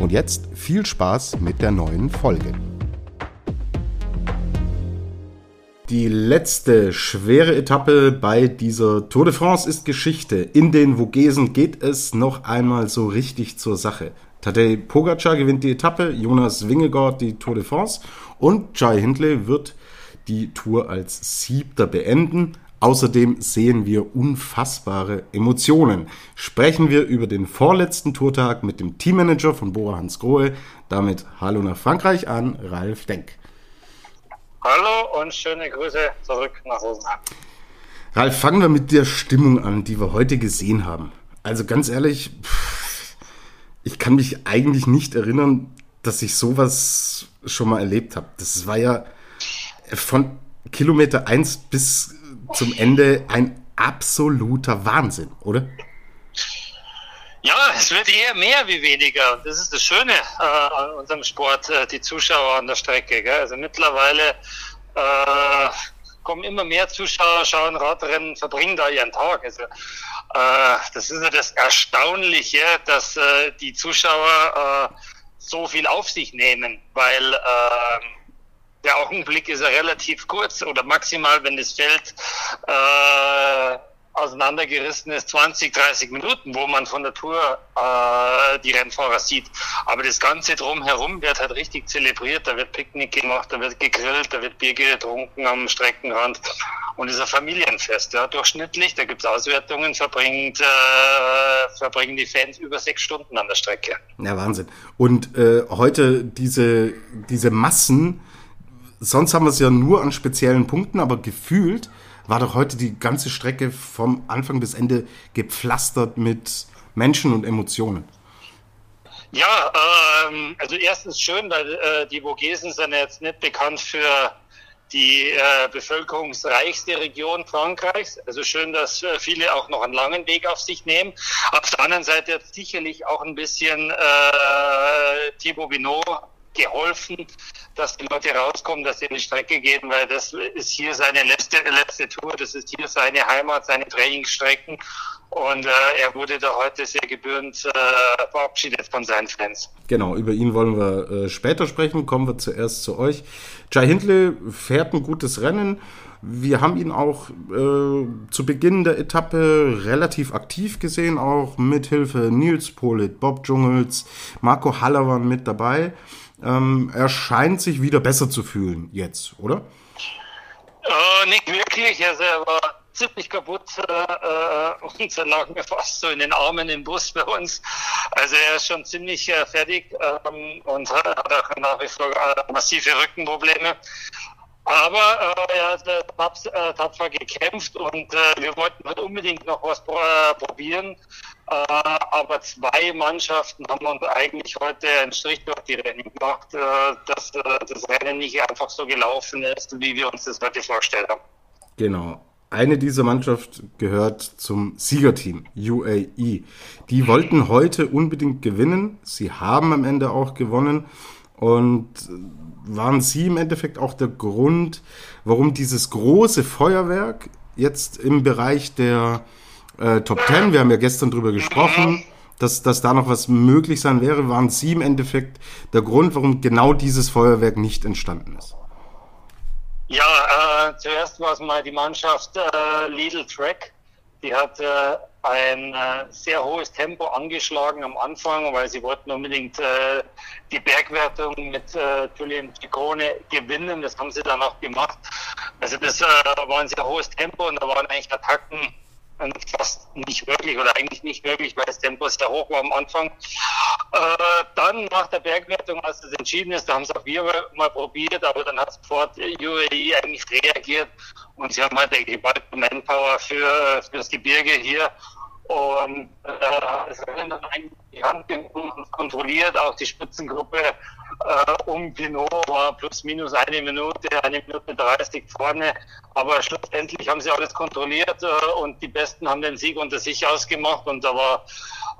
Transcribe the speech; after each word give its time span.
Und 0.00 0.12
jetzt 0.12 0.48
viel 0.54 0.84
Spaß 0.84 1.40
mit 1.40 1.62
der 1.62 1.70
neuen 1.70 2.10
Folge. 2.10 2.52
Die 5.90 6.08
letzte 6.08 6.92
schwere 6.92 7.54
Etappe 7.54 8.10
bei 8.10 8.48
dieser 8.48 9.08
Tour 9.08 9.26
de 9.26 9.34
France 9.34 9.68
ist 9.68 9.84
Geschichte. 9.84 10.36
In 10.36 10.72
den 10.72 10.96
Vogesen 10.96 11.52
geht 11.52 11.82
es 11.82 12.14
noch 12.14 12.44
einmal 12.44 12.88
so 12.88 13.06
richtig 13.06 13.58
zur 13.58 13.76
Sache. 13.76 14.12
Tadej 14.40 14.76
Pogacar 14.76 15.36
gewinnt 15.36 15.62
die 15.62 15.70
Etappe, 15.70 16.10
Jonas 16.10 16.68
Wingegaard 16.68 17.20
die 17.20 17.38
Tour 17.38 17.54
de 17.54 17.64
France 17.64 18.00
und 18.38 18.78
Jai 18.80 19.00
Hindley 19.00 19.46
wird 19.46 19.74
die 20.26 20.52
Tour 20.54 20.88
als 20.88 21.42
Siebter 21.42 21.86
beenden. 21.86 22.52
Außerdem 22.84 23.40
sehen 23.40 23.86
wir 23.86 24.14
unfassbare 24.14 25.22
Emotionen. 25.32 26.06
Sprechen 26.34 26.90
wir 26.90 27.06
über 27.06 27.26
den 27.26 27.46
vorletzten 27.46 28.12
Tourtag 28.12 28.62
mit 28.62 28.78
dem 28.78 28.98
Teammanager 28.98 29.54
von 29.54 29.72
Bora 29.72 29.96
Hans 29.96 30.18
Grohe. 30.18 30.54
Damit 30.90 31.24
Hallo 31.40 31.62
nach 31.62 31.78
Frankreich 31.78 32.28
an 32.28 32.58
Ralf 32.62 33.06
Denk. 33.06 33.38
Hallo 34.62 35.18
und 35.18 35.32
schöne 35.32 35.70
Grüße 35.70 35.98
zurück 36.24 36.60
nach 36.66 36.82
Rosenheim. 36.82 37.20
Ralf, 38.12 38.38
fangen 38.38 38.60
wir 38.60 38.68
mit 38.68 38.92
der 38.92 39.06
Stimmung 39.06 39.64
an, 39.64 39.84
die 39.84 39.98
wir 39.98 40.12
heute 40.12 40.36
gesehen 40.36 40.84
haben. 40.84 41.10
Also 41.42 41.64
ganz 41.64 41.88
ehrlich, 41.88 42.32
ich 43.82 43.98
kann 43.98 44.14
mich 44.14 44.46
eigentlich 44.46 44.86
nicht 44.86 45.14
erinnern, 45.14 45.72
dass 46.02 46.20
ich 46.20 46.34
sowas 46.34 47.28
schon 47.46 47.70
mal 47.70 47.80
erlebt 47.80 48.14
habe. 48.14 48.26
Das 48.36 48.66
war 48.66 48.76
ja 48.76 49.06
von 49.94 50.32
Kilometer 50.70 51.28
1 51.28 51.56
bis 51.70 52.16
zum 52.54 52.72
Ende 52.76 53.24
ein 53.28 53.64
absoluter 53.76 54.84
Wahnsinn, 54.84 55.30
oder? 55.40 55.68
Ja, 57.42 57.72
es 57.76 57.90
wird 57.90 58.08
eher 58.08 58.34
mehr 58.34 58.66
wie 58.66 58.80
weniger. 58.80 59.36
Das 59.44 59.60
ist 59.60 59.70
das 59.70 59.82
Schöne 59.82 60.14
äh, 60.14 60.42
an 60.42 60.92
unserem 60.92 61.22
Sport, 61.22 61.68
äh, 61.68 61.86
die 61.86 62.00
Zuschauer 62.00 62.56
an 62.56 62.66
der 62.66 62.74
Strecke. 62.74 63.22
Gell? 63.22 63.40
Also 63.40 63.56
mittlerweile 63.56 64.30
äh, 64.94 65.68
kommen 66.22 66.42
immer 66.42 66.64
mehr 66.64 66.88
Zuschauer, 66.88 67.44
schauen 67.44 67.76
Radrennen, 67.76 68.34
verbringen 68.36 68.76
da 68.76 68.88
ihren 68.88 69.12
Tag. 69.12 69.44
Also 69.44 69.62
äh, 69.62 70.76
das 70.94 71.10
ist 71.10 71.22
ja 71.22 71.28
das 71.28 71.50
Erstaunliche, 71.52 72.64
dass 72.86 73.16
äh, 73.18 73.52
die 73.60 73.74
Zuschauer 73.74 74.90
äh, 74.90 74.94
so 75.36 75.66
viel 75.66 75.86
auf 75.86 76.08
sich 76.08 76.32
nehmen, 76.32 76.80
weil 76.94 77.34
äh, 77.34 78.00
der 78.84 78.96
Augenblick 78.98 79.48
ist 79.48 79.60
ja 79.60 79.68
relativ 79.68 80.26
kurz 80.28 80.62
oder 80.62 80.82
maximal, 80.82 81.42
wenn 81.42 81.56
das 81.56 81.72
Feld 81.72 82.14
äh, 82.66 83.78
auseinandergerissen 84.14 85.12
ist, 85.12 85.28
20, 85.30 85.72
30 85.72 86.10
Minuten, 86.10 86.54
wo 86.54 86.66
man 86.66 86.86
von 86.86 87.02
der 87.02 87.12
Tour 87.12 87.58
äh, 87.76 88.58
die 88.60 88.70
Rennfahrer 88.70 89.18
sieht. 89.18 89.46
Aber 89.86 90.02
das 90.02 90.20
Ganze 90.20 90.54
drumherum 90.54 91.20
wird 91.20 91.40
halt 91.40 91.50
richtig 91.52 91.88
zelebriert. 91.88 92.46
Da 92.46 92.56
wird 92.56 92.72
Picknick 92.72 93.12
gemacht, 93.12 93.48
da 93.50 93.58
wird 93.60 93.80
gegrillt, 93.80 94.32
da 94.32 94.40
wird 94.40 94.56
Bier 94.58 94.74
getrunken 94.74 95.46
am 95.46 95.68
Streckenrand. 95.68 96.40
Und 96.96 97.08
es 97.08 97.16
ist 97.16 97.22
ein 97.22 97.26
Familienfest. 97.26 98.12
Ja. 98.12 98.28
Durchschnittlich, 98.28 98.94
da 98.94 99.04
gibt 99.04 99.24
es 99.24 99.26
Auswertungen, 99.26 99.96
verbringt, 99.96 100.60
äh, 100.60 100.64
verbringen 101.76 102.16
die 102.16 102.26
Fans 102.26 102.58
über 102.58 102.78
sechs 102.78 103.02
Stunden 103.02 103.36
an 103.36 103.48
der 103.48 103.56
Strecke. 103.56 103.96
Ja, 104.18 104.36
Wahnsinn. 104.36 104.68
Und 104.96 105.36
äh, 105.36 105.64
heute 105.70 106.22
diese, 106.22 106.94
diese 107.28 107.50
Massen, 107.50 108.20
sonst 109.04 109.34
haben 109.34 109.44
wir 109.44 109.50
es 109.50 109.58
ja 109.58 109.70
nur 109.70 110.02
an 110.02 110.12
speziellen 110.12 110.66
Punkten, 110.66 111.00
aber 111.00 111.18
gefühlt 111.18 111.90
war 112.26 112.40
doch 112.40 112.54
heute 112.54 112.76
die 112.76 112.98
ganze 112.98 113.28
Strecke 113.30 113.70
vom 113.70 114.24
Anfang 114.28 114.60
bis 114.60 114.74
Ende 114.74 115.06
gepflastert 115.34 116.16
mit 116.16 116.66
Menschen 116.94 117.32
und 117.32 117.44
Emotionen. 117.44 118.04
Ja, 119.32 119.72
ähm, 120.28 120.56
also 120.58 120.76
erstens 120.76 121.20
schön, 121.20 121.50
weil 121.50 121.74
äh, 121.74 122.06
die 122.06 122.20
Vogesen 122.20 122.72
sind 122.72 122.92
jetzt 122.92 123.20
nicht 123.20 123.40
bekannt 123.40 123.80
für 123.80 124.32
die 124.92 125.30
äh, 125.30 125.68
bevölkerungsreichste 125.72 126.96
Region 126.98 127.44
Frankreichs. 127.44 128.18
Also 128.26 128.44
schön, 128.44 128.72
dass 128.72 129.02
äh, 129.02 129.18
viele 129.18 129.52
auch 129.52 129.68
noch 129.68 129.82
einen 129.82 129.92
langen 129.92 130.24
Weg 130.28 130.46
auf 130.46 130.60
sich 130.60 130.86
nehmen. 130.86 131.12
Auf 131.50 131.68
der 131.70 131.80
anderen 131.80 132.04
Seite 132.04 132.34
hat 132.34 132.54
sicherlich 132.54 133.04
auch 133.06 133.22
ein 133.22 133.34
bisschen 133.34 133.90
äh, 133.90 135.32
Thibaut 135.38 135.70
Binot 135.70 136.04
geholfen, 136.54 137.26
dass 137.74 137.96
die 137.96 138.06
Leute 138.10 138.30
rauskommen, 138.34 138.84
dass 138.84 139.00
sie 139.00 139.06
in 139.06 139.14
die 139.14 139.20
Strecke 139.20 139.60
gehen, 139.60 139.82
weil 139.88 140.06
das 140.06 140.32
ist 140.32 140.70
hier 140.70 140.94
seine 140.94 141.22
letzte, 141.24 141.56
letzte 141.58 142.08
Tour, 142.08 142.32
das 142.36 142.54
ist 142.54 142.74
hier 142.76 142.86
seine 142.86 143.26
Heimat, 143.26 143.66
seine 143.66 143.86
Trainingsstrecken 143.86 144.78
und 145.34 145.66
äh, 145.66 145.68
er 146.00 146.14
wurde 146.14 146.38
da 146.38 146.48
heute 146.64 146.86
sehr 146.86 147.00
gebührend 147.08 147.64
äh, 147.64 148.30
verabschiedet 148.30 148.86
von 148.88 149.02
seinen 149.02 149.26
Fans. 149.26 149.68
Genau, 149.88 150.14
über 150.14 150.32
ihn 150.32 150.54
wollen 150.54 150.78
wir 150.78 151.24
äh, 151.24 151.28
später 151.28 151.66
sprechen. 151.66 152.06
Kommen 152.06 152.28
wir 152.28 152.38
zuerst 152.38 152.84
zu 152.84 152.98
euch. 152.98 153.24
Jai 153.72 153.86
Hindley 153.86 154.32
fährt 154.52 154.94
ein 154.94 155.02
gutes 155.02 155.42
Rennen. 155.42 155.80
Wir 156.22 156.60
haben 156.60 156.76
ihn 156.76 156.92
auch 156.92 157.30
äh, 157.30 158.06
zu 158.30 158.46
Beginn 158.46 158.84
der 158.84 158.96
Etappe 158.96 159.80
relativ 159.84 160.32
aktiv 160.32 160.78
gesehen, 160.78 161.18
auch 161.18 161.58
mit 161.58 161.86
Hilfe 161.86 162.30
Nils 162.30 162.70
Polit, 162.70 163.20
Bob 163.20 163.44
Dschungels, 163.44 164.06
Marco 164.40 164.80
Haller 164.80 165.06
waren 165.06 165.28
mit 165.28 165.46
dabei. 165.46 165.92
Ähm, 166.42 166.92
er 166.94 167.08
scheint 167.08 167.60
sich 167.60 167.80
wieder 167.80 168.00
besser 168.00 168.28
zu 168.28 168.42
fühlen 168.42 168.90
jetzt, 168.92 169.34
oder? 169.38 169.62
Äh, 170.82 171.28
nicht 171.28 171.46
wirklich. 171.46 172.00
Er 172.00 172.18
war 172.18 172.60
ziemlich 172.92 173.28
kaputt 173.28 173.70
äh, 173.78 173.92
äh 173.92 174.74
und 174.80 175.18
er 175.18 175.26
lag 175.26 175.48
mir 175.48 175.64
fast 175.64 176.00
so 176.00 176.08
in 176.08 176.20
den 176.20 176.32
Armen 176.32 176.68
im 176.68 176.84
Bus 176.84 177.12
bei 177.12 177.24
uns. 177.24 177.60
Also 178.12 178.36
er 178.48 178.56
ist 178.56 178.66
schon 178.66 178.84
ziemlich 178.84 179.28
äh, 179.28 179.46
fertig 179.46 179.94
ähm, 180.00 180.60
und 180.64 180.90
hat 180.90 181.06
auch 181.06 181.56
nach 181.56 181.80
wie 181.80 181.88
vor 181.88 182.06
äh, 182.06 182.52
massive 182.52 182.90
Rückenprobleme. 183.02 183.76
Aber 184.64 185.36
äh, 185.50 185.58
er 185.58 185.72
hat 185.72 186.46
äh, 186.46 186.74
tapfer 186.74 187.10
gekämpft 187.10 187.76
und 187.76 188.14
äh, 188.14 188.34
wir 188.38 188.56
wollten 188.56 188.86
halt 188.86 188.98
unbedingt 188.98 189.44
noch 189.46 189.62
was 189.62 189.80
äh, 189.80 190.34
probieren. 190.34 190.96
Äh, 191.50 191.54
aber 192.10 192.40
zwei 192.40 192.92
Mannschaften 192.94 193.64
haben 193.68 193.84
uns 193.86 194.02
eigentlich 194.02 194.56
heute 194.60 194.86
einen 195.02 195.12
Strich 195.12 195.44
durch 195.44 195.60
die 195.60 195.74
Rennen 195.74 196.02
gemacht, 196.02 196.54
äh, 196.54 196.58
dass 197.06 197.30
äh, 197.34 197.42
das 197.68 197.88
Rennen 197.88 198.18
nicht 198.18 198.40
einfach 198.48 198.70
so 198.70 198.86
gelaufen 198.86 199.42
ist, 199.42 199.78
wie 199.78 199.94
wir 199.94 200.10
uns 200.10 200.24
das 200.24 200.40
heute 200.40 200.62
vorgestellt 200.62 201.08
haben. 201.08 201.20
Genau. 201.76 202.20
Eine 202.50 202.78
dieser 202.78 203.02
Mannschaft 203.02 203.62
gehört 203.78 204.22
zum 204.22 204.74
Siegerteam 204.76 205.44
UAE. 205.56 206.44
Die 206.88 207.06
wollten 207.08 207.48
heute 207.48 207.88
unbedingt 207.88 208.42
gewinnen. 208.42 208.98
Sie 209.02 209.32
haben 209.32 209.72
am 209.72 209.84
Ende 209.84 210.10
auch 210.10 210.34
gewonnen. 210.34 210.86
Und 211.36 211.88
waren 212.66 213.00
Sie 213.00 213.26
im 213.26 213.36
Endeffekt 213.36 213.76
auch 213.76 213.92
der 213.92 214.08
Grund, 214.08 214.82
warum 215.24 215.52
dieses 215.52 215.90
große 215.90 216.44
Feuerwerk 216.44 217.28
jetzt 217.56 217.98
im 217.98 218.22
Bereich 218.22 218.74
der 218.74 219.24
äh, 219.78 220.00
Top 220.00 220.24
Ten, 220.26 220.52
wir 220.52 220.60
haben 220.60 220.70
ja 220.70 220.76
gestern 220.76 221.10
drüber 221.10 221.32
gesprochen, 221.32 222.04
dass, 222.38 222.62
dass 222.62 222.80
da 222.80 222.92
noch 222.94 223.08
was 223.08 223.28
möglich 223.28 223.80
sein 223.80 224.00
wäre, 224.00 224.28
waren 224.28 224.50
Sie 224.50 224.72
im 224.72 224.80
Endeffekt 224.80 225.38
der 225.72 225.82
Grund, 225.82 226.14
warum 226.14 226.40
genau 226.40 226.72
dieses 226.72 227.10
Feuerwerk 227.10 227.56
nicht 227.56 227.84
entstanden 227.84 228.36
ist? 228.36 228.56
Ja, 229.88 230.68
äh, 230.68 230.76
zuerst 230.78 231.20
war 231.20 231.32
es 231.32 231.40
mal 231.40 231.62
die 231.62 231.70
Mannschaft 231.70 232.36
äh, 232.36 232.88
Lidl 232.88 233.26
Track. 233.26 233.72
Die 234.22 234.34
hat 234.34 234.58
äh, 234.58 234.96
ein 235.22 235.74
äh, 235.74 236.06
sehr 236.10 236.42
hohes 236.42 236.72
Tempo 236.72 237.04
angeschlagen 237.08 237.84
am 237.84 237.96
Anfang, 237.98 238.52
weil 238.54 238.68
sie 238.68 238.82
wollten 238.82 239.10
unbedingt 239.10 239.58
äh, 239.58 240.02
die 240.50 240.60
Bergwertung 240.60 241.34
mit 241.50 241.74
äh, 241.74 242.08
Julian 242.16 242.50
Ciccone 242.58 243.16
gewinnen. 243.30 243.82
Das 243.82 243.96
haben 243.98 244.10
sie 244.10 244.22
dann 244.22 244.40
auch 244.40 244.58
gemacht. 244.60 244.98
Also 245.60 245.76
das 245.76 246.00
äh, 246.00 246.04
war 246.46 246.60
ein 246.60 246.68
sehr 246.68 246.84
hohes 246.84 247.10
Tempo 247.10 247.48
und 247.48 247.60
da 247.60 247.68
waren 247.68 247.86
eigentlich 247.86 248.10
Attacken 248.10 248.74
fast 249.56 249.94
nicht 249.96 250.26
wirklich 250.26 250.58
oder 250.58 250.74
eigentlich 250.76 251.02
nicht 251.02 251.24
wirklich, 251.24 251.56
weil 251.56 251.64
das 251.66 251.78
Tempo 251.78 252.08
sehr 252.08 252.28
hoch 252.28 252.48
war 252.50 252.60
am 252.60 252.72
Anfang. 252.72 253.06
Äh, 253.06 254.44
dann 254.54 254.84
nach 254.86 255.06
der 255.08 255.20
Bergwertung, 255.20 255.80
als 255.80 256.02
es 256.02 256.12
entschieden 256.14 256.52
ist, 256.52 256.68
da 256.68 256.74
haben 256.74 256.82
es 256.82 256.90
auch 256.90 257.04
wir 257.04 257.24
mal 257.54 257.70
probiert, 257.70 258.24
aber 258.24 258.44
dann 258.44 258.58
hat 258.58 258.72
sofort 258.72 259.16
UAE 259.16 259.94
eigentlich 260.02 260.24
reagiert 260.30 260.88
und 261.36 261.52
sie 261.52 261.62
haben 261.62 261.78
halt 261.78 261.94
die 261.96 262.04
geballte 262.04 262.42
Manpower 262.54 263.18
für, 263.18 263.82
für 263.82 263.98
das 263.98 264.08
Gebirge 264.08 264.52
hier 264.52 264.90
und 265.44 266.08
äh, 266.24 266.32
das 266.88 267.06
Rennen 267.06 267.30
dann 267.30 267.44
eigentlich 267.44 267.72
die 267.92 268.02
Hand 268.02 268.26
genommen 268.28 268.72
und 268.72 268.90
kontrolliert. 268.92 269.56
Auch 269.58 269.74
die 269.76 269.86
Spitzengruppe 269.86 270.58
äh, 271.20 271.70
um 271.70 271.92
Pinot 271.92 272.30
war 272.48 272.76
plus 272.76 273.04
minus 273.04 273.32
eine 273.32 273.62
Minute, 273.62 274.22
eine 274.22 274.42
Minute 274.46 274.74
30 274.74 275.24
vorne. 275.28 275.72
Aber 276.14 276.40
schlussendlich 276.42 277.08
haben 277.08 277.20
sie 277.20 277.30
alles 277.30 277.52
kontrolliert 277.52 278.22
äh, 278.22 278.62
und 278.62 278.80
die 278.82 278.88
Besten 278.88 279.28
haben 279.28 279.42
den 279.42 279.56
Sieg 279.56 279.76
unter 279.76 279.98
sich 279.98 280.26
ausgemacht. 280.26 280.86
Und 280.86 281.04
da 281.04 281.14
war 281.14 281.44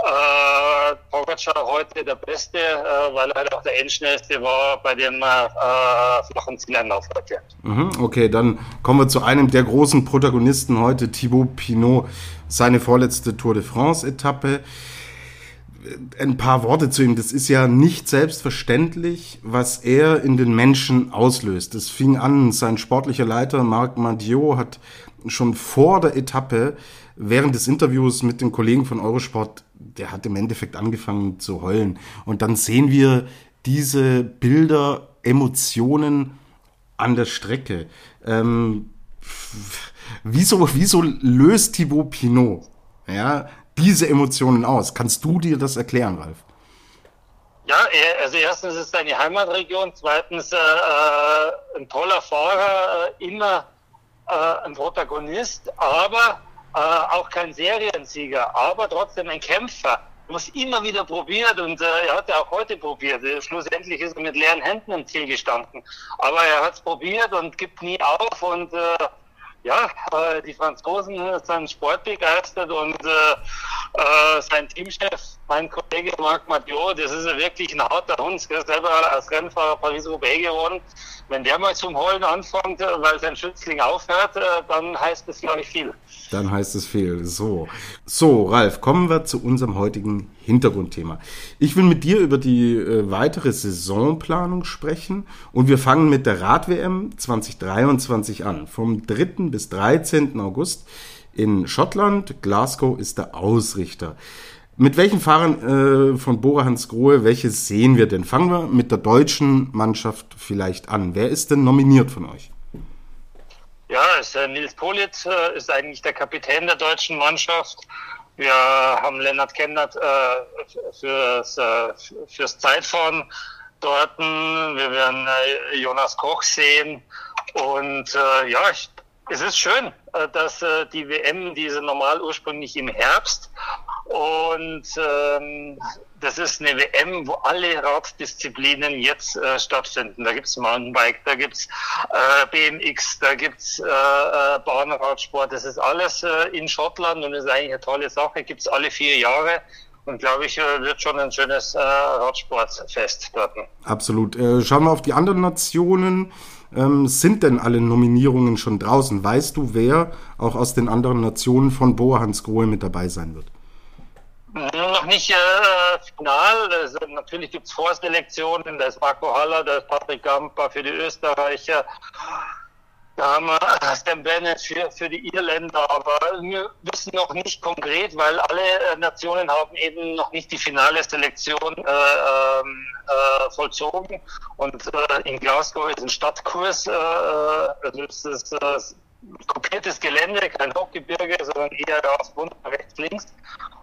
äh, 0.05 0.97
Pogacar 1.11 1.67
heute 1.67 2.05
der 2.05 2.17
Beste, 2.17 2.59
äh, 2.59 3.15
weil 3.15 3.31
er 3.31 3.37
halt 3.37 3.55
auch 3.55 3.63
der 3.63 3.81
Endschnellste 3.81 4.41
war 4.43 4.83
bei 4.83 4.95
dem 4.95 5.15
äh, 5.15 6.23
flachen 6.33 6.59
Zieleinlauf 6.59 7.09
heute. 7.17 7.39
Mhm, 7.63 7.91
okay, 8.01 8.29
dann 8.29 8.59
kommen 8.83 9.01
wir 9.01 9.09
zu 9.09 9.23
einem 9.23 9.51
der 9.51 9.65
großen 9.65 10.05
Protagonisten 10.05 10.81
heute, 10.81 11.11
Thibaut 11.11 11.57
Pinot 11.57 12.09
seine 12.49 12.81
vorletzte 12.81 13.37
Tour 13.37 13.55
de 13.55 13.63
France-Etappe. 13.63 14.61
Ein 16.19 16.37
paar 16.37 16.63
Worte 16.63 16.91
zu 16.91 17.03
ihm. 17.03 17.17
Das 17.17 17.33
ist 17.33 17.49
ja 17.49 17.69
nicht 17.69 18.09
selbstverständlich, 18.09 19.39
was 19.43 19.79
er 19.79 20.23
in 20.23 20.37
den 20.37 20.55
Menschen 20.55 21.13
auslöst. 21.13 21.75
Es 21.75 21.91
fing 21.91 22.17
an, 22.17 22.53
sein 22.53 22.79
sportlicher 22.79 23.27
Leiter 23.27 23.63
Marc 23.65 23.99
Madiot 23.99 24.57
hat 24.57 24.81
schon 25.27 25.55
vor 25.55 26.01
der 26.01 26.17
Etappe 26.17 26.77
während 27.17 27.55
des 27.55 27.69
Interviews 27.69 28.23
mit 28.23 28.41
den 28.41 28.53
Kollegen 28.53 28.87
von 28.87 29.01
Eurosport, 29.01 29.65
der 29.75 30.11
hat 30.11 30.27
im 30.27 30.37
Endeffekt 30.37 30.77
angefangen 30.77 31.39
zu 31.39 31.63
heulen. 31.63 31.99
Und 32.25 32.43
dann 32.43 32.57
sehen 32.57 32.91
wir 32.91 33.27
diese 33.67 34.25
Bilder, 34.25 35.09
Emotionen 35.23 36.33
an 36.97 37.17
der 37.17 37.25
Strecke. 37.25 37.87
Ähm, 38.25 38.91
Wieso, 40.23 40.69
wieso 40.75 41.03
löst 41.03 41.75
Thibaut 41.75 42.11
Pinot 42.11 42.63
ja, 43.07 43.49
diese 43.79 44.09
Emotionen 44.09 44.65
aus? 44.65 44.95
Kannst 44.95 45.25
du 45.25 45.41
dir 45.41 45.59
das 45.59 45.77
erklären, 45.77 46.19
Ralf? 46.19 46.39
Ja, 47.67 47.77
also 48.23 48.37
erstens 48.37 48.75
ist 48.75 48.81
es 48.81 48.91
seine 48.91 49.17
Heimatregion, 49.17 49.93
zweitens 49.95 50.53
äh, 50.53 50.57
äh, 50.57 51.79
ein 51.79 51.89
toller 51.89 52.21
Fahrer, 52.21 53.09
äh, 53.19 53.25
immer 53.25 53.67
äh, 54.29 54.67
ein 54.67 54.75
Protagonist, 54.75 55.73
aber 55.79 56.41
äh, 56.75 56.79
auch 56.79 57.31
kein 57.31 57.55
Seriensieger, 57.55 58.55
aber 58.55 58.89
trotzdem 58.89 59.29
ein 59.29 59.41
Kämpfer. 59.41 60.01
Muss 60.29 60.49
immer 60.51 60.83
wieder 60.83 61.05
probiert 61.05 61.59
und 61.61 61.81
äh, 61.81 62.07
er 62.07 62.17
hat 62.17 62.29
ja 62.29 62.37
auch 62.37 62.51
heute 62.51 62.77
probiert. 62.77 63.23
Schlussendlich 63.43 64.01
ist 64.01 64.17
er 64.17 64.23
mit 64.23 64.37
leeren 64.37 64.63
Händen 64.63 64.93
im 64.93 65.07
Ziel 65.07 65.27
gestanden. 65.27 65.83
Aber 66.19 66.43
er 66.43 66.65
hat 66.65 66.75
es 66.75 66.81
probiert 66.81 67.33
und 67.33 67.57
gibt 67.57 67.83
nie 67.83 68.01
auf 68.01 68.43
und 68.43 68.73
ja, 69.65 69.87
äh, 70.13 70.43
die 70.43 70.53
Franzosen 70.53 71.17
sind 71.43 71.71
sportbegeistert 71.71 72.71
und 72.71 72.97
äh, 73.05 73.33
äh, 73.95 74.43
sein 74.43 74.69
Teamchef, 74.69 75.39
mein 75.49 75.71
Kollege 75.71 76.13
Marc 76.19 76.47
Mathieu, 76.49 76.93
das 76.95 77.11
ist 77.11 77.25
wirklich 77.25 77.73
ein 77.75 77.81
harter 77.81 78.23
Hund, 78.23 78.49
der 78.51 78.65
selber 78.65 78.91
als 79.13 79.31
Rennfahrer 79.31 79.77
Paris-Roubaix 79.77 80.43
geworden. 80.43 80.81
Wenn 81.31 81.43
der 81.43 81.59
mal 81.59 81.75
zum 81.75 81.97
Heulen 81.97 82.23
anfängt, 82.23 82.83
äh, 82.83 82.87
weil 82.99 83.19
sein 83.19 83.35
Schützling 83.35 83.81
aufhört, 83.81 84.37
äh, 84.37 84.41
dann 84.69 85.01
heißt 85.01 85.27
es, 85.29 85.41
glaube 85.41 85.63
ich, 85.63 85.69
viel. 85.69 85.95
Dann 86.31 86.51
heißt 86.51 86.75
es 86.75 86.87
viel. 86.87 87.25
So. 87.25 87.67
So, 88.05 88.45
Ralf, 88.47 88.83
kommen 88.83 89.09
wir 89.09 89.25
zu 89.25 89.43
unserem 89.43 89.77
heutigen 89.77 90.31
Hintergrundthema. 90.45 91.19
Ich 91.59 91.77
will 91.77 91.85
mit 91.85 92.05
dir 92.05 92.19
über 92.19 92.39
die 92.39 92.77
äh, 92.77 93.11
weitere 93.11 93.53
Saisonplanung 93.53 94.65
sprechen 94.65 95.27
und 95.53 95.69
wir 95.69 95.79
fangen 95.79 96.09
mit 96.09 96.27
der 96.27 96.41
Rad-WM 96.41 97.17
2023 97.17 98.45
an. 98.45 98.67
Vom 98.67 99.07
3. 99.07 99.25
bis 99.51 99.69
13. 99.71 100.39
August 100.41 100.87
in 101.33 101.67
Schottland. 101.67 102.43
Glasgow 102.43 102.99
ist 102.99 103.19
der 103.19 103.35
Ausrichter. 103.35 104.17
Mit 104.77 104.97
welchen 104.97 105.21
Fahrern 105.21 106.15
äh, 106.15 106.19
von 106.19 106.41
Bora 106.41 106.65
Hans 106.65 106.89
Grohe, 106.89 107.23
welche 107.23 107.51
sehen 107.51 107.97
wir 107.97 108.07
denn? 108.07 108.25
Fangen 108.25 108.51
wir 108.51 108.67
mit 108.67 108.91
der 108.91 108.99
deutschen 108.99 109.69
Mannschaft 109.73 110.27
vielleicht 110.37 110.89
an. 110.89 111.15
Wer 111.15 111.29
ist 111.29 111.53
denn 111.53 111.63
nominiert 111.63 112.11
von 112.11 112.29
euch? 112.29 112.51
Ja, 113.89 114.17
ist, 114.21 114.35
äh, 114.35 114.49
Nils 114.49 114.75
Politz 114.75 115.27
äh, 115.27 115.57
ist 115.57 115.71
eigentlich 115.71 116.03
der 116.03 116.13
Kapitän 116.13 116.67
der 116.67 116.75
deutschen 116.75 117.17
Mannschaft. 117.19 117.79
Wir 118.37 118.53
haben 118.53 119.21
Lennart 119.21 119.55
Kennert 119.55 119.95
äh, 119.97 120.91
fürs, 120.99 121.57
äh, 121.57 121.93
fürs 122.27 122.59
Zeitfahren 122.59 123.31
dort. 123.81 124.19
Wir 124.19 124.91
werden 124.91 125.27
äh, 125.27 125.77
Jonas 125.77 126.17
Koch 126.17 126.43
sehen. 126.43 127.03
Und 127.55 128.15
äh, 128.15 128.49
ja, 128.49 128.71
ich, 128.71 128.91
es 129.31 129.41
ist 129.41 129.57
schön, 129.57 129.93
äh, 130.15 130.29
dass 130.29 130.63
äh, 130.63 130.87
die 130.87 131.09
WM, 131.09 131.55
diese 131.55 131.81
normal 131.81 132.21
ursprünglich 132.21 132.77
im 132.77 132.89
Herbst, 132.89 133.51
und 134.05 134.85
ähm, 134.99 135.79
das 136.21 136.39
ist 136.39 136.61
eine 136.61 136.79
WM, 136.79 137.27
wo 137.27 137.33
alle 137.45 137.83
Raddisziplinen 137.83 138.99
jetzt 139.01 139.37
äh, 139.37 139.59
stattfinden. 139.59 140.25
Da 140.25 140.33
gibt's 140.33 140.57
Mountainbike, 140.57 141.25
da 141.25 141.35
gibt's 141.35 141.69
äh, 142.11 142.47
BMX, 142.51 143.19
da 143.21 143.35
gibt's 143.35 143.79
äh, 143.79 143.85
äh, 143.85 144.59
Bahnradsport. 144.65 145.53
Das 145.53 145.65
ist 145.65 145.79
alles 145.79 146.23
äh, 146.23 146.49
in 146.53 146.69
Schottland 146.69 147.25
und 147.25 147.33
ist 147.35 147.49
eigentlich 147.49 147.73
eine 147.73 147.81
tolle 147.81 148.11
Sache. 148.11 148.43
Gibt's 148.43 148.67
alle 148.67 148.91
vier 148.91 149.19
Jahre. 149.19 149.63
Und 150.05 150.19
glaube 150.19 150.45
ich, 150.45 150.59
äh, 150.59 150.83
wird 150.83 151.01
schon 151.01 151.19
ein 151.19 151.33
schönes 151.33 151.75
äh, 151.75 151.79
Radsportfest 151.79 153.31
dort. 153.35 153.53
Absolut. 153.85 154.37
Äh, 154.37 154.61
schauen 154.61 154.85
wir 154.85 154.91
auf 154.91 155.03
die 155.03 155.15
anderen 155.15 155.41
Nationen. 155.41 156.31
Ähm, 156.77 157.07
sind 157.07 157.43
denn 157.43 157.59
alle 157.59 157.81
Nominierungen 157.81 158.59
schon 158.59 158.79
draußen? 158.79 159.25
Weißt 159.25 159.57
du, 159.57 159.73
wer 159.73 160.13
auch 160.37 160.57
aus 160.57 160.75
den 160.75 160.89
anderen 160.89 161.21
Nationen 161.21 161.71
von 161.71 161.97
Boa 161.97 162.21
Hans 162.21 162.43
Grohe 162.43 162.67
mit 162.67 162.83
dabei 162.83 163.09
sein 163.09 163.35
wird? 163.35 163.47
Noch 164.55 165.05
nicht 165.07 165.31
äh, 165.31 165.35
final. 166.17 166.73
Also, 166.73 166.99
natürlich 167.09 167.51
gibt's 167.51 167.73
Vorselektionen. 167.73 168.79
Da 168.79 168.85
ist 168.87 169.01
Marco 169.01 169.35
Haller, 169.35 169.65
da 169.65 169.79
ist 169.79 169.89
Patrick 169.89 170.23
Gamper 170.23 170.71
für 170.71 170.83
die 170.83 170.91
Österreicher. 170.91 171.85
Da 173.17 173.35
haben 173.35 173.47
wir 173.47 173.59
Stan 173.97 174.23
Bennett 174.23 174.61
für, 174.61 174.91
für 174.93 175.09
die 175.09 175.27
Irländer, 175.29 175.89
aber 175.91 176.41
wir 176.41 176.71
wissen 176.83 177.13
noch 177.15 177.33
nicht 177.33 177.61
konkret, 177.63 178.17
weil 178.17 178.39
alle 178.39 178.93
äh, 178.93 178.97
Nationen 178.97 179.51
haben 179.51 179.75
eben 179.77 180.15
noch 180.15 180.31
nicht 180.31 180.51
die 180.53 180.59
finale 180.59 181.03
Selektion 181.03 181.77
äh, 181.77 181.81
ähm, 181.81 182.87
äh, 183.09 183.51
vollzogen. 183.55 184.21
Und 184.57 184.87
äh, 184.87 185.31
in 185.31 185.41
Glasgow 185.41 185.91
ist 185.91 186.01
ein 186.01 186.09
Stadtkurs, 186.09 186.87
also 186.89 188.03
ist 188.03 188.25
das, 188.25 188.53
äh, 188.53 188.95
kopiertes 189.47 189.99
Gelände, 190.01 190.49
kein 190.51 190.73
Hochgebirge, 190.75 191.37
sondern 191.45 191.71
eher 191.73 192.03
auf 192.21 192.37
Wunder 192.37 192.57
rechts, 192.65 192.99
links. 192.99 193.27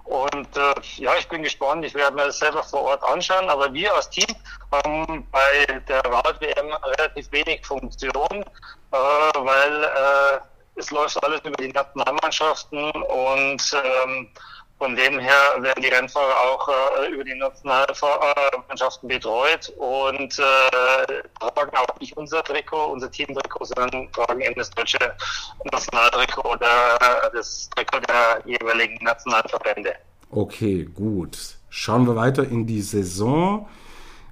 Und 0.04 0.58
äh, 0.58 0.74
ja, 0.98 1.16
ich 1.18 1.28
bin 1.30 1.44
gespannt. 1.44 1.86
Ich 1.86 1.94
werde 1.94 2.16
mir 2.16 2.26
das 2.26 2.40
selber 2.40 2.64
vor 2.64 2.82
Ort 2.82 3.04
anschauen. 3.04 3.50
Aber 3.50 3.74
wir 3.74 3.94
als 3.94 4.10
Team 4.10 4.36
haben 4.72 5.28
bei 5.32 5.80
der 5.88 6.04
Rad-WM 6.06 6.74
relativ 6.74 7.32
wenig 7.32 7.66
Funktion, 7.66 8.44
äh, 8.92 8.96
weil 8.96 9.84
äh, 9.84 10.40
es 10.76 10.90
läuft 10.92 11.24
alles 11.24 11.42
über 11.42 11.58
die 11.58 11.72
Nationalmannschaften 11.72 12.92
und 12.92 13.82
ähm, 13.84 14.30
von 14.82 14.96
dem 14.96 15.20
her 15.20 15.38
werden 15.60 15.84
die 15.84 15.90
Rennfahrer 15.90 16.34
auch 16.50 16.68
äh, 16.68 17.14
über 17.14 17.24
die 17.24 17.36
Nationalmannschaften 17.36 19.08
betreut 19.08 19.72
und 19.78 20.40
äh, 20.40 21.22
tragen 21.40 21.78
auch 21.78 22.00
nicht 22.00 22.18
unser 22.18 22.44
Trikot, 22.44 22.86
unser 22.86 23.12
Teamtrikot, 23.12 23.66
sondern 23.66 24.12
tragen 24.12 24.42
eben 24.42 24.56
das 24.56 24.72
deutsche 24.72 24.98
Nationaltrikot 25.72 26.50
oder 26.50 26.96
äh, 26.96 27.30
das 27.32 27.70
Trikot 27.76 28.00
der 28.00 28.42
jeweiligen 28.44 29.06
Nationalverbände. 29.06 29.94
Okay, 30.32 30.90
gut. 30.92 31.38
Schauen 31.70 32.08
wir 32.08 32.16
weiter 32.16 32.44
in 32.44 32.66
die 32.66 32.82
Saison. 32.82 33.70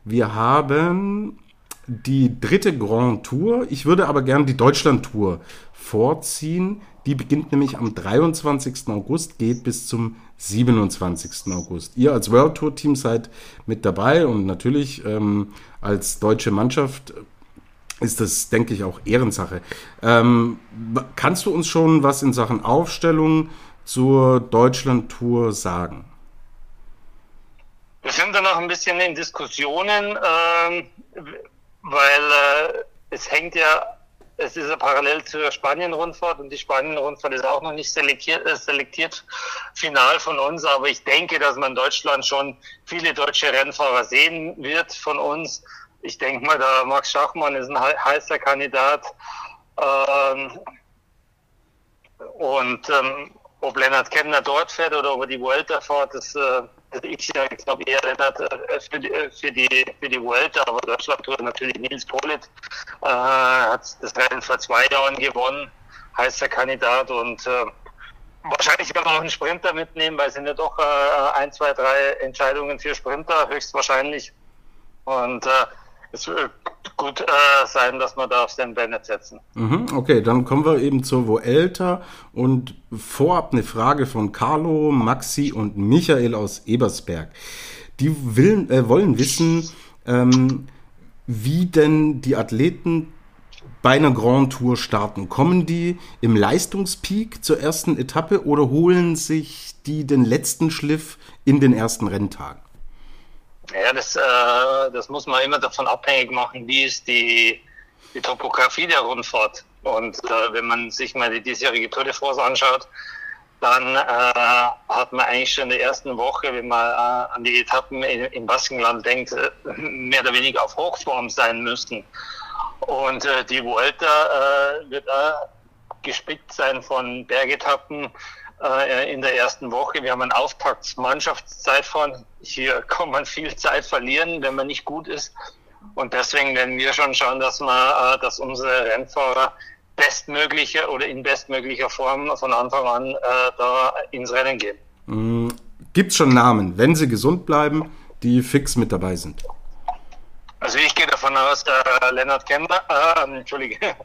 Wir 0.03 0.34
haben 0.34 1.38
die 1.86 2.39
dritte 2.41 2.75
Grand 2.75 3.24
Tour. 3.24 3.68
Ich 3.70 3.86
würde 3.86 4.08
aber 4.08 4.24
gerne 4.24 4.46
die 4.46 4.58
Deutschland 4.58 5.12
Tour 5.12 5.41
vorziehen. 5.74 6.82
Die 7.06 7.13
beginnt 7.13 7.51
nämlich 7.51 7.77
am 7.77 7.94
23. 7.94 8.88
August, 8.88 9.38
geht 9.38 9.63
bis 9.63 9.88
zum 9.88 10.15
27. 10.39 11.53
August. 11.53 11.93
Ihr 11.96 12.13
als 12.13 12.31
World 12.31 12.55
Tour 12.55 12.75
Team 12.75 12.96
seid 12.96 13.29
mit 13.65 13.86
dabei 13.86 14.25
und 14.25 14.46
natürlich 14.46 15.05
ähm, 15.05 15.53
als 15.81 16.19
deutsche 16.19 16.50
Mannschaft 16.50 17.13
ist 18.00 18.22
das, 18.22 18.50
denke 18.50 18.74
ich, 18.74 18.84
auch 18.84 19.01
Ehrensache. 19.05 19.62
Ähm, 20.01 20.60
kannst 21.15 21.46
du 21.46 21.53
uns 21.53 21.67
schon 21.67 22.01
was 22.03 22.24
in 22.24 22.31
Sachen 22.31 22.63
Aufstellung 22.63 23.50
zur 23.84 24.39
Deutschland 24.39 25.12
Tour 25.12 25.51
sagen? 25.51 26.05
Wir 28.01 28.12
sind 28.12 28.34
da 28.34 28.41
noch 28.41 28.58
ein 28.58 28.69
bisschen 28.69 29.00
in 29.01 29.13
Diskussionen, 29.13 30.17
ähm, 30.17 30.88
weil 31.81 32.22
äh, 32.22 32.84
es 33.10 33.29
hängt 33.29 33.55
ja 33.55 33.99
es 34.39 34.55
ist 34.55 34.69
ja 34.69 34.77
parallel 34.77 35.24
zur 35.25 35.51
Spanien-Rundfahrt 35.51 36.39
und 36.39 36.50
die 36.50 36.58
Spanien-Rundfahrt 36.58 37.34
ist 37.34 37.46
auch 37.46 37.62
noch 37.62 37.74
nicht 37.74 37.91
selektiert, 37.91 38.46
äh, 38.48 38.55
selektiert 38.55 39.24
final 39.75 40.19
von 40.19 40.39
uns, 40.39 40.63
aber 40.63 40.88
ich 40.88 41.03
denke, 41.03 41.39
dass 41.39 41.58
man 41.58 41.72
in 41.72 41.75
Deutschland 41.75 42.25
schon 42.25 42.58
viele 42.86 43.13
deutsche 43.13 43.51
Rennfahrer 43.51 44.05
sehen 44.05 44.55
wird 44.58 44.93
von 44.93 45.19
uns. 45.19 45.62
Ich 46.01 46.17
denke 46.17 46.46
mal, 46.46 46.58
der 46.58 46.86
Max 46.86 47.12
Schachmann 47.12 47.55
ist 47.55 47.69
ein 47.69 47.79
heißer 47.79 48.39
Kandidat. 48.39 49.05
Ähm, 49.77 50.60
und 52.38 52.89
ähm, 52.89 53.31
ob 53.60 53.77
Lennart 53.77 54.10
Kemner 54.10 54.41
dort 54.41 54.72
fährt 54.72 54.93
oder 54.93 55.13
ob 55.13 55.22
er 55.22 55.27
die 55.27 55.39
Vuelta 55.39 55.81
fährt, 55.81 56.13
das, 56.13 56.34
äh, 56.36 56.62
das 56.91 57.01
ich 57.03 57.29
ich 57.29 57.65
glaube 57.65 57.84
eher 57.86 58.01
Lennart 58.01 58.39
äh, 58.39 58.79
für, 58.79 59.00
die, 59.00 59.12
äh, 59.12 59.29
für, 59.31 59.51
die, 59.51 59.86
für 60.00 60.10
die 60.10 60.22
Vuelta, 60.22 60.62
aber 60.67 60.79
Deutschland 60.81 61.24
Tour 61.24 61.38
natürlich 61.41 61.77
Nils 61.77 62.05
Polit, 62.05 62.50
äh, 63.01 63.08
hat 63.08 63.81
das 64.01 64.15
Rennen 64.15 64.41
vor 64.41 64.60
zwei 64.60 64.86
Jahren 64.88 65.15
gewonnen, 65.15 65.72
heißer 66.17 66.50
Kandidat 66.50 67.12
und 67.12 67.46
äh, 67.46 67.65
wahrscheinlich 68.43 68.93
werden 68.93 69.05
wir 69.05 69.12
auch 69.12 69.22
einen 69.22 69.29
Sprinter 69.29 69.74
mitnehmen, 69.74 70.17
weil 70.17 70.29
es 70.29 70.34
sind 70.34 70.48
ja 70.48 70.53
doch 70.53 70.77
äh, 70.79 71.39
ein, 71.39 71.51
zwei, 71.51 71.74
drei 71.74 72.13
Entscheidungen 72.22 72.79
für 72.79 72.96
Sprinter 72.96 73.48
höchstwahrscheinlich. 73.50 74.31
Und 75.05 75.46
äh, 75.46 75.50
es 76.12 76.27
wird 76.27 76.51
gut 77.00 77.22
äh, 77.22 77.25
sein, 77.65 77.98
dass 77.98 78.15
wir 78.15 78.27
da 78.27 78.44
auf 78.44 78.51
Stan 78.51 78.75
Bennett 78.75 79.06
setzen. 79.06 79.39
Mhm, 79.56 79.88
okay, 79.96 80.22
dann 80.22 80.46
kommen 80.46 80.65
wir 80.65 80.79
eben 80.79 81.03
zur 81.03 81.25
Vuelta 81.25 82.03
und 82.34 82.75
vorab 82.96 83.53
eine 83.53 83.63
Frage 83.63 84.06
von 84.06 84.32
Carlo, 84.32 84.91
Maxi 84.91 85.51
und 85.51 85.77
Michael 85.77 86.36
aus 86.36 86.63
Ebersberg. 86.68 87.29
Die 88.00 88.15
will, 88.36 88.70
äh, 88.70 88.88
wollen 88.88 89.18
wissen, 89.18 89.68
ähm, 90.06 90.68
wie 91.25 91.65
denn 91.65 92.22
die 92.22 92.36
Athleten 92.36 93.13
bei 93.82 93.91
einer 93.91 94.12
Grand 94.12 94.53
Tour 94.53 94.77
starten. 94.77 95.29
Kommen 95.29 95.65
die 95.65 95.98
im 96.22 96.36
Leistungspeak 96.36 97.44
zur 97.44 97.60
ersten 97.60 97.98
Etappe 97.98 98.46
oder 98.46 98.70
holen 98.70 99.15
sich 99.15 99.75
die 99.86 100.06
den 100.06 100.25
letzten 100.25 100.70
Schliff 100.70 101.18
in 101.46 101.60
den 101.60 101.74
ersten 101.74 102.08
Renntagen? 102.08 102.62
Ja, 103.73 103.93
das, 103.93 104.15
äh, 104.15 104.91
das 104.91 105.09
muss 105.09 105.27
man 105.27 105.43
immer 105.43 105.59
davon 105.59 105.88
abhängig 105.88 106.31
machen, 106.31 106.67
wie 106.67 106.83
ist 106.83 107.07
die, 107.07 107.61
die 108.13 108.21
Topografie 108.21 108.88
der 108.88 108.99
Rundfahrt. 109.01 109.63
Und 109.83 110.17
äh, 110.25 110.53
wenn 110.53 110.65
man 110.65 110.91
sich 110.91 111.15
mal 111.15 111.29
die 111.29 111.41
diesjährige 111.41 111.89
Tour 111.89 112.03
de 112.03 112.13
France 112.13 112.41
anschaut, 112.41 112.88
dann 113.61 113.95
äh, 113.95 114.69
hat 114.89 115.11
man 115.11 115.25
eigentlich 115.25 115.53
schon 115.53 115.65
in 115.65 115.69
der 115.71 115.81
ersten 115.81 116.17
Woche, 116.17 116.53
wenn 116.53 116.67
man 116.67 116.91
äh, 116.91 117.33
an 117.33 117.43
die 117.43 117.61
Etappen 117.61 118.03
in, 118.03 118.25
im 118.25 118.45
Baskenland 118.45 119.05
denkt, 119.05 119.33
äh, 119.33 119.51
mehr 119.77 120.21
oder 120.21 120.33
weniger 120.33 120.63
auf 120.63 120.75
Hochform 120.75 121.29
sein 121.29 121.61
müssten. 121.61 122.03
Und 122.81 123.25
äh, 123.25 123.43
die 123.45 123.63
Vuelta 123.63 124.05
äh, 124.05 124.89
wird 124.89 125.07
äh, 125.07 125.31
gespickt 126.03 126.53
sein 126.53 126.81
von 126.81 127.25
Bergetappen, 127.27 128.09
äh, 128.63 129.13
in 129.13 129.21
der 129.21 129.35
ersten 129.35 129.71
Woche. 129.71 130.01
Wir 130.01 130.11
haben 130.11 130.21
ein 130.21 130.31
Auftaktsmannschaftszeitfahren. 130.31 132.25
Hier 132.41 132.81
kann 132.87 133.11
man 133.11 133.25
viel 133.25 133.55
Zeit 133.55 133.85
verlieren, 133.85 134.41
wenn 134.41 134.55
man 134.55 134.67
nicht 134.67 134.85
gut 134.85 135.07
ist. 135.07 135.33
Und 135.95 136.13
deswegen 136.13 136.55
werden 136.55 136.77
wir 136.77 136.93
schon 136.93 137.13
schauen, 137.13 137.39
dass 137.39 137.59
wir, 137.61 138.15
äh, 138.15 138.19
dass 138.19 138.39
unsere 138.39 138.85
Rennfahrer 138.85 139.53
bestmögliche 139.95 140.89
oder 140.89 141.05
in 141.07 141.23
bestmöglicher 141.23 141.89
Form 141.89 142.35
von 142.37 142.53
Anfang 142.53 142.85
an 142.85 143.05
äh, 143.11 143.15
da 143.57 143.93
ins 144.11 144.31
Rennen 144.31 144.57
gehen. 144.57 144.77
Mm, 145.07 145.49
Gibt 145.93 146.11
es 146.11 146.17
schon 146.17 146.29
Namen, 146.29 146.77
wenn 146.77 146.95
sie 146.95 147.07
gesund 147.07 147.45
bleiben, 147.45 147.91
die 148.23 148.41
fix 148.41 148.75
mit 148.75 148.91
dabei 148.91 149.15
sind? 149.15 149.43
Also 150.61 150.77
ich 150.77 150.93
gehe 150.93 151.07
davon 151.07 151.35
aus, 151.37 151.63
äh, 151.63 152.11
Lennart 152.11 152.45
Kemmer, 152.45 152.81
äh, 152.89 153.23
Entschuldige, 153.23 153.77
äh, 153.85 153.95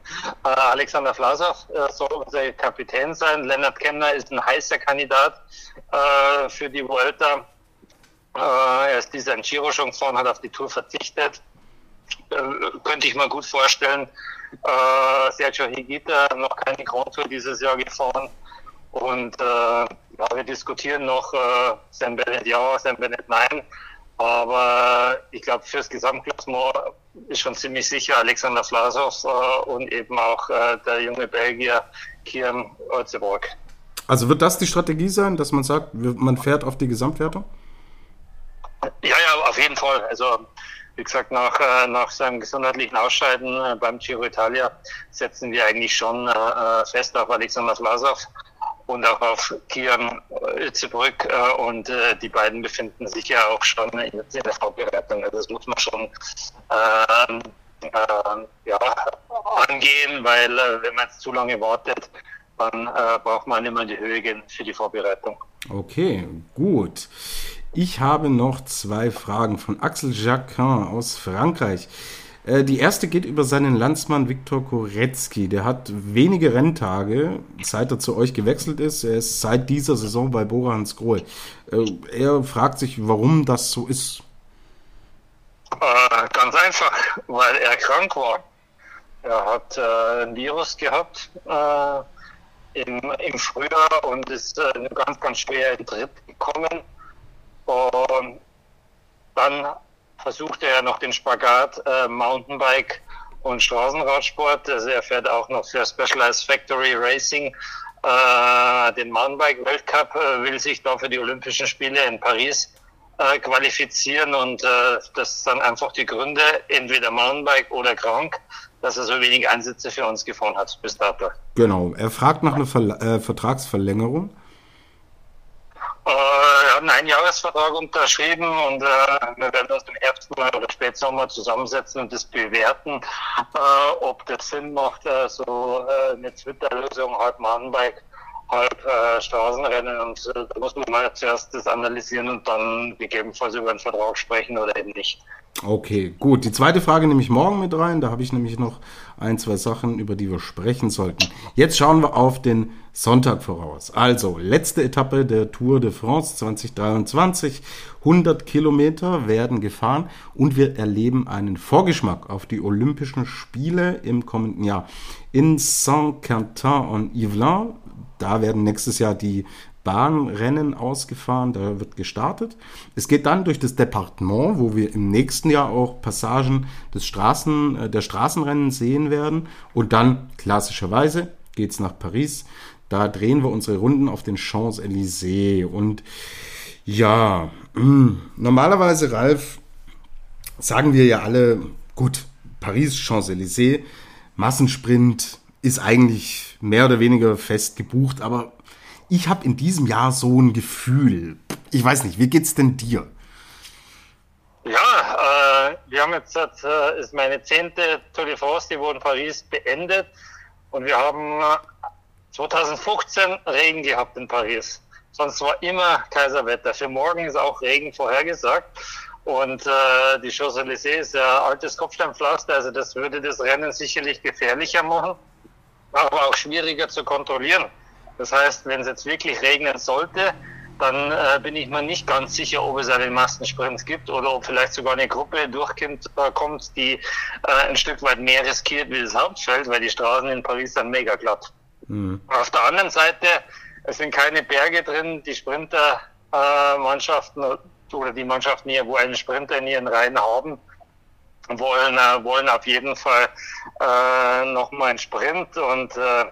Alexander 0.44 1.12
Vlasov 1.12 1.66
äh, 1.70 1.92
soll 1.92 2.12
unser 2.12 2.52
Kapitän 2.52 3.12
sein. 3.14 3.44
Lennart 3.44 3.78
Kemner 3.80 4.12
ist 4.12 4.30
ein 4.30 4.44
heißer 4.44 4.78
Kandidat 4.78 5.42
äh, 5.90 6.49
für 6.49 6.70
die 6.70 6.87
Vuelta. 6.87 7.44
Äh, 8.37 8.38
er 8.92 8.99
ist 8.99 9.12
dieser 9.12 9.37
Giro 9.38 9.73
schon 9.73 9.90
gefahren, 9.90 10.16
hat 10.16 10.28
auf 10.28 10.40
die 10.40 10.49
Tour 10.49 10.70
verzichtet. 10.70 11.42
Äh, 12.30 12.37
könnte 12.84 13.08
ich 13.08 13.16
mir 13.16 13.28
gut 13.28 13.44
vorstellen. 13.44 14.08
Äh, 14.62 15.32
Sergio 15.32 15.66
Higuita 15.66 16.28
noch 16.37 16.54
keine 16.56 16.84
Grand 16.84 17.12
Tour 17.14 17.25
dieses 17.25 17.61
Jahr 17.61 17.76
gefahren. 17.76 18.30
Und 18.92 19.40
äh, 19.40 19.44
ja, 19.44 20.26
wir 20.32 20.44
diskutieren 20.44 21.06
noch 21.06 21.32
äh, 21.34 21.76
Sam 21.90 22.14
Bennett 22.14 22.46
ja, 22.46 22.78
Sam 22.78 22.96
Bennett 22.96 23.28
nein. 23.28 23.62
Aber 24.16 25.18
ich 25.33 25.42
glaube, 25.42 25.64
fürs 25.64 25.88
Gesamtklassement 25.88 26.73
ist 27.28 27.40
schon 27.40 27.54
ziemlich 27.54 27.88
sicher 27.88 28.16
Alexander 28.18 28.62
Vlasov 28.62 29.25
äh, 29.25 29.71
und 29.71 29.92
eben 29.92 30.18
auch 30.18 30.49
äh, 30.50 30.78
der 30.87 31.02
junge 31.02 31.26
Belgier 31.26 31.83
Kieran 32.25 32.71
Olzeborg. 32.90 33.49
Also 34.06 34.28
wird 34.28 34.42
das 34.42 34.59
die 34.59 34.66
Strategie 34.66 35.09
sein, 35.09 35.37
dass 35.37 35.52
man 35.52 35.64
sagt, 35.64 35.94
man 35.94 36.37
fährt 36.37 36.62
auf 36.62 36.76
die 36.76 36.88
Gesamtwertung? 36.88 37.44
Ja, 39.02 39.16
ja, 39.16 39.49
auf 39.49 39.59
jeden 39.59 39.76
Fall. 39.76 40.02
Also 40.09 40.47
wie 40.97 41.04
gesagt, 41.04 41.33
nach, 41.33 41.59
äh, 41.59 41.87
nach 41.88 42.11
seinem 42.11 42.40
gesundheitlichen 42.40 42.97
Ausscheiden 42.97 43.49
äh, 43.64 43.76
beim 43.76 43.99
Giro 43.99 44.25
Italia 44.25 44.71
setzen 45.11 45.50
wir 45.50 45.66
eigentlich 45.66 45.97
schon 45.97 46.28
äh, 46.28 46.87
fest 46.87 47.16
auf 47.16 47.30
Alexander 47.30 47.75
Vlasov 47.75 48.21
und 48.87 49.07
auch 49.07 49.21
auf 49.21 49.55
Kian 49.69 50.21
Itzebrück 50.57 51.26
äh, 51.31 51.62
und 51.62 51.88
äh, 51.88 52.17
die 52.21 52.29
beiden 52.29 52.62
befinden 52.62 53.07
sich 53.09 53.29
ja 53.29 53.47
auch 53.49 53.62
schon 53.64 53.88
in, 53.93 54.21
in 54.21 54.43
der 54.45 54.53
Vorbereitung. 54.53 55.25
Also 55.25 55.38
das 55.38 55.49
muss 55.49 55.67
man 55.67 55.79
schon 55.79 56.03
äh, 56.71 57.33
äh, 57.83 57.91
ja, 58.67 58.79
angehen, 59.69 60.23
weil 60.23 60.59
äh, 60.59 60.83
wenn 60.83 60.95
man 60.95 61.09
zu 61.19 61.33
lange 61.33 61.61
wartet, 61.61 62.11
dann 62.59 62.87
äh, 62.87 63.19
braucht 63.23 63.47
man 63.47 63.64
immer 63.64 63.85
die 63.85 63.99
Höhe 63.99 64.23
gehen 64.23 64.43
für 64.49 64.64
die 64.64 64.75
Vorbereitung. 64.75 65.37
Okay, 65.69 66.29
gut. 66.55 67.09
Ich 67.73 68.00
habe 68.00 68.29
noch 68.29 68.64
zwei 68.64 69.11
Fragen 69.11 69.59
von 69.59 69.81
Axel 69.81 70.12
Jacquin 70.12 70.85
aus 70.85 71.17
Frankreich. 71.17 71.88
Äh, 72.45 72.65
die 72.65 72.79
erste 72.79 73.09
geht 73.09 73.25
über 73.25 73.45
seinen 73.45 73.75
Landsmann 73.75 74.29
Viktor 74.29 74.65
Korecki. 74.65 75.49
Der 75.49 75.65
hat 75.65 75.91
wenige 75.93 76.55
Renntage, 76.55 77.41
seit 77.63 77.91
er 77.91 77.99
zu 77.99 78.17
euch 78.17 78.35
gewechselt 78.35 78.81
ist. 78.81 79.05
Er 79.05 79.17
ist 79.17 79.41
seit 79.41 79.71
dieser 79.71 79.97
Saison 79.97 80.31
bei 80.31 80.45
Bora 80.45 80.75
Hansgrohe. 80.75 81.23
Äh, 81.73 81.87
er 82.13 82.43
fragt 82.45 82.79
sich, 82.79 83.07
warum 83.07 83.45
das 83.45 83.71
so 83.71 83.87
ist. 83.87 84.23
Äh, 85.81 86.29
ganz 86.33 86.55
einfach, 86.55 86.93
weil 87.27 87.57
er 87.57 87.77
krank 87.77 88.15
war. 88.17 88.45
Er 89.23 89.45
hat 89.47 89.79
äh, 89.79 90.25
ein 90.25 90.37
Virus 90.37 90.77
gehabt 90.77 91.31
äh, 91.47 92.81
im, 92.81 92.99
im 93.27 93.39
Frühjahr 93.39 94.05
und 94.05 94.29
ist 94.29 94.59
äh, 94.59 94.89
ganz, 94.95 95.19
ganz 95.19 95.39
schwer 95.39 95.79
in 95.79 95.87
Tritt 95.87 96.11
gekommen. 96.27 96.83
Und 97.65 98.41
dann 99.35 99.67
versuchte 100.25 100.66
er 100.66 100.83
noch 100.83 100.99
den 100.99 101.12
Spagat 101.12 101.81
äh, 101.87 102.09
Mountainbike 102.09 103.00
und 103.43 103.62
Straßenradsport. 103.62 104.69
Also 104.69 104.88
er 104.88 105.02
fährt 105.02 105.28
auch 105.28 105.49
noch 105.50 105.64
für 105.69 105.85
Specialized 105.87 106.45
Factory 106.45 106.95
Racing 106.95 107.54
äh, 108.02 108.93
den 108.95 109.11
Mountainbike 109.11 109.64
Weltcup, 109.64 110.14
äh, 110.14 110.43
will 110.43 110.59
sich 110.59 110.83
da 110.83 110.99
für 110.99 111.09
die 111.09 111.19
Olympischen 111.19 111.66
Spiele 111.66 112.02
in 112.07 112.19
Paris 112.19 112.73
äh, 113.19 113.38
qualifizieren 113.38 114.35
und 114.35 114.64
äh, 114.64 114.66
das 115.14 115.37
ist 115.37 115.47
dann 115.47 115.61
einfach 115.61 115.93
die 115.93 116.07
Gründe, 116.07 116.43
entweder 116.69 117.11
Mountainbike 117.11 117.71
oder 117.71 117.95
krank, 117.95 118.40
dass 118.83 118.97
er 118.97 119.04
so 119.04 119.21
wenig 119.21 119.49
Einsätze 119.49 119.90
für 119.90 120.07
uns 120.07 120.25
gefahren 120.25 120.57
hat 120.57 120.76
bis 120.83 120.97
dato. 120.97 121.28
Genau, 121.54 121.95
er 121.97 122.11
fragt 122.11 122.43
nach 122.43 122.54
einer 122.54 122.66
Ver 122.66 123.00
äh, 123.00 123.21
Vertragsverlängerung. 123.21 124.31
Äh, 126.07 126.11
einen 126.85 126.91
Einjahresvertrag 126.91 127.75
unterschrieben 127.75 128.47
und 128.47 128.83
äh, 128.83 128.87
wir 129.37 129.53
werden 129.53 129.71
uns 129.71 129.85
im 129.88 129.95
Herbst 130.00 130.31
oder 130.31 130.50
Spätsommer 130.71 131.29
zusammensetzen 131.29 132.03
und 132.03 132.12
das 132.12 132.25
bewerten, 132.25 133.00
äh, 133.00 134.05
ob 134.05 134.25
das 134.26 134.50
Sinn 134.50 134.75
macht, 134.75 135.07
äh, 135.07 135.29
so 135.29 135.87
äh, 135.88 136.12
eine 136.14 136.35
Twitter-Lösung, 136.35 137.17
halb 137.17 137.38
Mountainbike, 137.41 138.03
halb 138.50 138.85
äh, 138.85 139.21
Straßenrennen 139.21 139.99
und 140.00 140.33
da 140.35 140.47
muss 140.61 140.76
man 140.76 140.85
mal 140.91 141.12
zuerst 141.14 141.55
das 141.55 141.67
analysieren 141.67 142.29
und 142.29 142.47
dann 142.47 142.97
gegebenenfalls 142.99 143.55
über 143.55 143.71
einen 143.71 143.79
Vertrag 143.79 144.19
sprechen 144.19 144.59
oder 144.59 144.76
eben 144.76 144.91
nicht. 144.91 145.23
Okay, 145.64 146.14
gut. 146.19 146.45
Die 146.45 146.53
zweite 146.53 146.81
Frage 146.81 147.07
nehme 147.07 147.23
ich 147.23 147.31
morgen 147.31 147.61
mit 147.61 147.73
rein. 147.73 148.00
Da 148.00 148.11
habe 148.11 148.23
ich 148.23 148.33
nämlich 148.33 148.59
noch 148.59 148.81
ein, 149.25 149.38
zwei 149.38 149.57
Sachen, 149.57 149.99
über 149.99 150.14
die 150.14 150.31
wir 150.31 150.38
sprechen 150.38 150.90
sollten. 150.90 151.28
Jetzt 151.54 151.76
schauen 151.76 152.02
wir 152.02 152.16
auf 152.16 152.40
den 152.40 152.71
Sonntag 152.93 153.43
voraus. 153.43 153.90
Also, 153.90 154.38
letzte 154.38 154.85
Etappe 154.85 155.26
der 155.26 155.50
Tour 155.50 155.81
de 155.81 155.90
France 155.90 156.37
2023. 156.37 157.61
100 158.00 158.47
Kilometer 158.47 159.26
werden 159.26 159.61
gefahren 159.61 160.09
und 160.35 160.57
wir 160.57 160.78
erleben 160.78 161.26
einen 161.26 161.57
Vorgeschmack 161.57 162.31
auf 162.31 162.47
die 162.47 162.61
Olympischen 162.61 163.26
Spiele 163.26 163.95
im 164.04 164.26
kommenden 164.26 164.62
Jahr. 164.62 164.87
In 165.33 165.59
Saint-Quentin 165.59 166.71
und 166.71 167.16
Yvelin, 167.16 167.73
da 168.19 168.43
werden 168.43 168.62
nächstes 168.62 169.00
Jahr 169.00 169.14
die 169.14 169.45
Bahnrennen 169.85 170.75
ausgefahren, 170.75 171.53
da 171.53 171.79
wird 171.79 171.97
gestartet. 171.97 172.57
Es 172.97 173.07
geht 173.07 173.26
dann 173.26 173.45
durch 173.45 173.59
das 173.59 173.76
Departement, 173.76 174.59
wo 174.59 174.75
wir 174.75 174.93
im 174.95 175.11
nächsten 175.11 175.50
Jahr 175.50 175.69
auch 175.69 176.00
Passagen 176.00 176.67
des 176.93 177.05
Straßen, 177.07 177.76
äh, 177.76 177.91
der 177.91 178.00
Straßenrennen 178.00 178.71
sehen 178.71 179.11
werden. 179.11 179.47
Und 179.75 179.93
dann 179.93 180.31
klassischerweise 180.38 181.33
geht's 181.55 181.81
nach 181.81 181.99
Paris. 181.99 182.47
Da 182.88 183.09
drehen 183.09 183.43
wir 183.43 183.50
unsere 183.50 183.76
Runden 183.76 184.09
auf 184.09 184.23
den 184.23 184.37
Champs-Élysées. 184.37 185.67
Und 185.67 186.03
ja, 186.87 187.50
hm, 187.75 188.21
normalerweise, 188.37 189.12
Ralf, 189.12 189.59
sagen 190.59 190.95
wir 190.95 191.05
ja 191.05 191.21
alle, 191.21 191.61
gut, 191.95 192.25
Paris, 192.61 192.97
Champs-Élysées, 192.97 193.81
Massensprint 194.37 195.38
ist 195.61 195.79
eigentlich 195.79 196.57
mehr 196.61 196.87
oder 196.87 197.00
weniger 197.00 197.37
fest 197.37 197.76
gebucht, 197.76 198.21
aber 198.21 198.53
ich 199.08 199.28
habe 199.28 199.44
in 199.44 199.56
diesem 199.56 199.87
Jahr 199.87 200.12
so 200.12 200.40
ein 200.40 200.52
Gefühl. 200.52 201.37
Ich 201.70 201.84
weiß 201.84 202.04
nicht, 202.04 202.18
wie 202.18 202.28
geht's 202.28 202.54
denn 202.54 202.76
dir? 202.76 203.06
Ja, 204.64 205.70
äh, 205.70 205.76
wir 205.88 206.02
haben 206.02 206.12
jetzt, 206.12 206.37
äh, 206.37 207.00
ist 207.00 207.12
meine 207.12 207.42
zehnte 207.42 208.00
Tour 208.12 208.25
de 208.25 208.37
France, 208.37 208.68
die 208.70 208.78
wurde 208.78 208.99
in 208.99 209.02
Paris 209.02 209.42
beendet. 209.42 210.06
Und 210.70 210.87
wir 210.87 210.96
haben 210.96 211.42
2015 212.32 213.23
äh, 213.23 213.50
Regen 213.50 213.82
gehabt 213.82 214.16
in 214.16 214.26
Paris. 214.26 214.80
Sonst 215.12 215.40
war 215.40 215.62
immer 215.62 215.99
Kaiserwetter. 216.11 216.75
Für 216.75 216.88
morgen 216.88 217.25
ist 217.26 217.37
auch 217.37 217.61
Regen 217.61 217.92
vorhergesagt. 217.92 218.78
Und 219.25 219.66
äh, 219.66 220.20
die 220.23 220.30
Champs-Élysées 220.30 220.99
ist 221.00 221.14
ja 221.14 221.44
altes 221.44 221.76
Kopfsteinpflaster, 221.76 222.54
also 222.54 222.70
das 222.70 222.94
würde 222.94 223.23
das 223.23 223.40
Rennen 223.40 223.73
sicherlich 223.73 224.23
gefährlicher 224.23 224.82
machen, 224.82 225.16
aber 225.92 226.28
auch 226.28 226.34
schwieriger 226.34 226.88
zu 226.88 227.02
kontrollieren. 227.04 227.64
Das 228.18 228.33
heißt, 228.33 228.66
wenn 228.66 228.80
es 228.80 228.87
jetzt 228.87 229.06
wirklich 229.06 229.40
regnen 229.42 229.78
sollte, 229.78 230.35
dann 230.78 231.12
äh, 231.12 231.38
bin 231.40 231.56
ich 231.56 231.68
mir 231.68 231.83
nicht 231.83 232.06
ganz 232.06 232.35
sicher, 232.35 232.62
ob 232.62 232.78
es 232.78 232.88
einen 232.88 233.12
Massensprint 233.12 233.85
gibt 233.87 234.09
oder 234.11 234.33
ob 234.35 234.47
vielleicht 234.47 234.75
sogar 234.75 234.92
eine 234.94 235.09
Gruppe 235.09 235.49
durchkommt, 235.49 236.06
äh, 236.16 236.30
kommt, 236.33 236.76
die 236.76 236.94
äh, 236.94 237.00
ein 237.68 237.76
Stück 237.76 238.02
weit 238.02 238.21
mehr 238.21 238.44
riskiert 238.44 238.90
wie 238.90 239.02
das 239.02 239.14
Hauptfeld, 239.14 239.68
weil 239.68 239.80
die 239.80 239.90
Straßen 239.90 240.28
in 240.28 240.42
Paris 240.42 240.75
dann 240.75 240.90
mega 240.90 241.14
glatt. 241.14 241.52
Mhm. 241.87 242.21
Auf 242.28 242.50
der 242.50 242.64
anderen 242.64 242.90
Seite, 242.90 243.28
es 243.85 243.99
sind 243.99 244.12
keine 244.12 244.42
Berge 244.42 244.83
drin, 244.83 245.23
die 245.23 245.35
Sprintermannschaften 245.35 247.42
äh, 247.42 247.56
oder 247.94 248.12
die 248.12 248.25
Mannschaften 248.25 248.71
hier, 248.71 248.85
wo 248.87 248.97
einen 248.97 249.14
Sprinter 249.14 249.59
in 249.59 249.68
ihren 249.68 249.87
Reihen 249.87 250.18
haben, 250.18 250.59
wollen, 251.49 251.97
äh, 251.97 252.25
wollen 252.25 252.49
auf 252.49 252.66
jeden 252.66 252.97
Fall 252.97 253.28
äh, 253.80 254.44
nochmal 254.47 254.90
einen 254.90 254.99
Sprint 254.99 255.56
und 255.56 255.97
äh, 255.97 256.25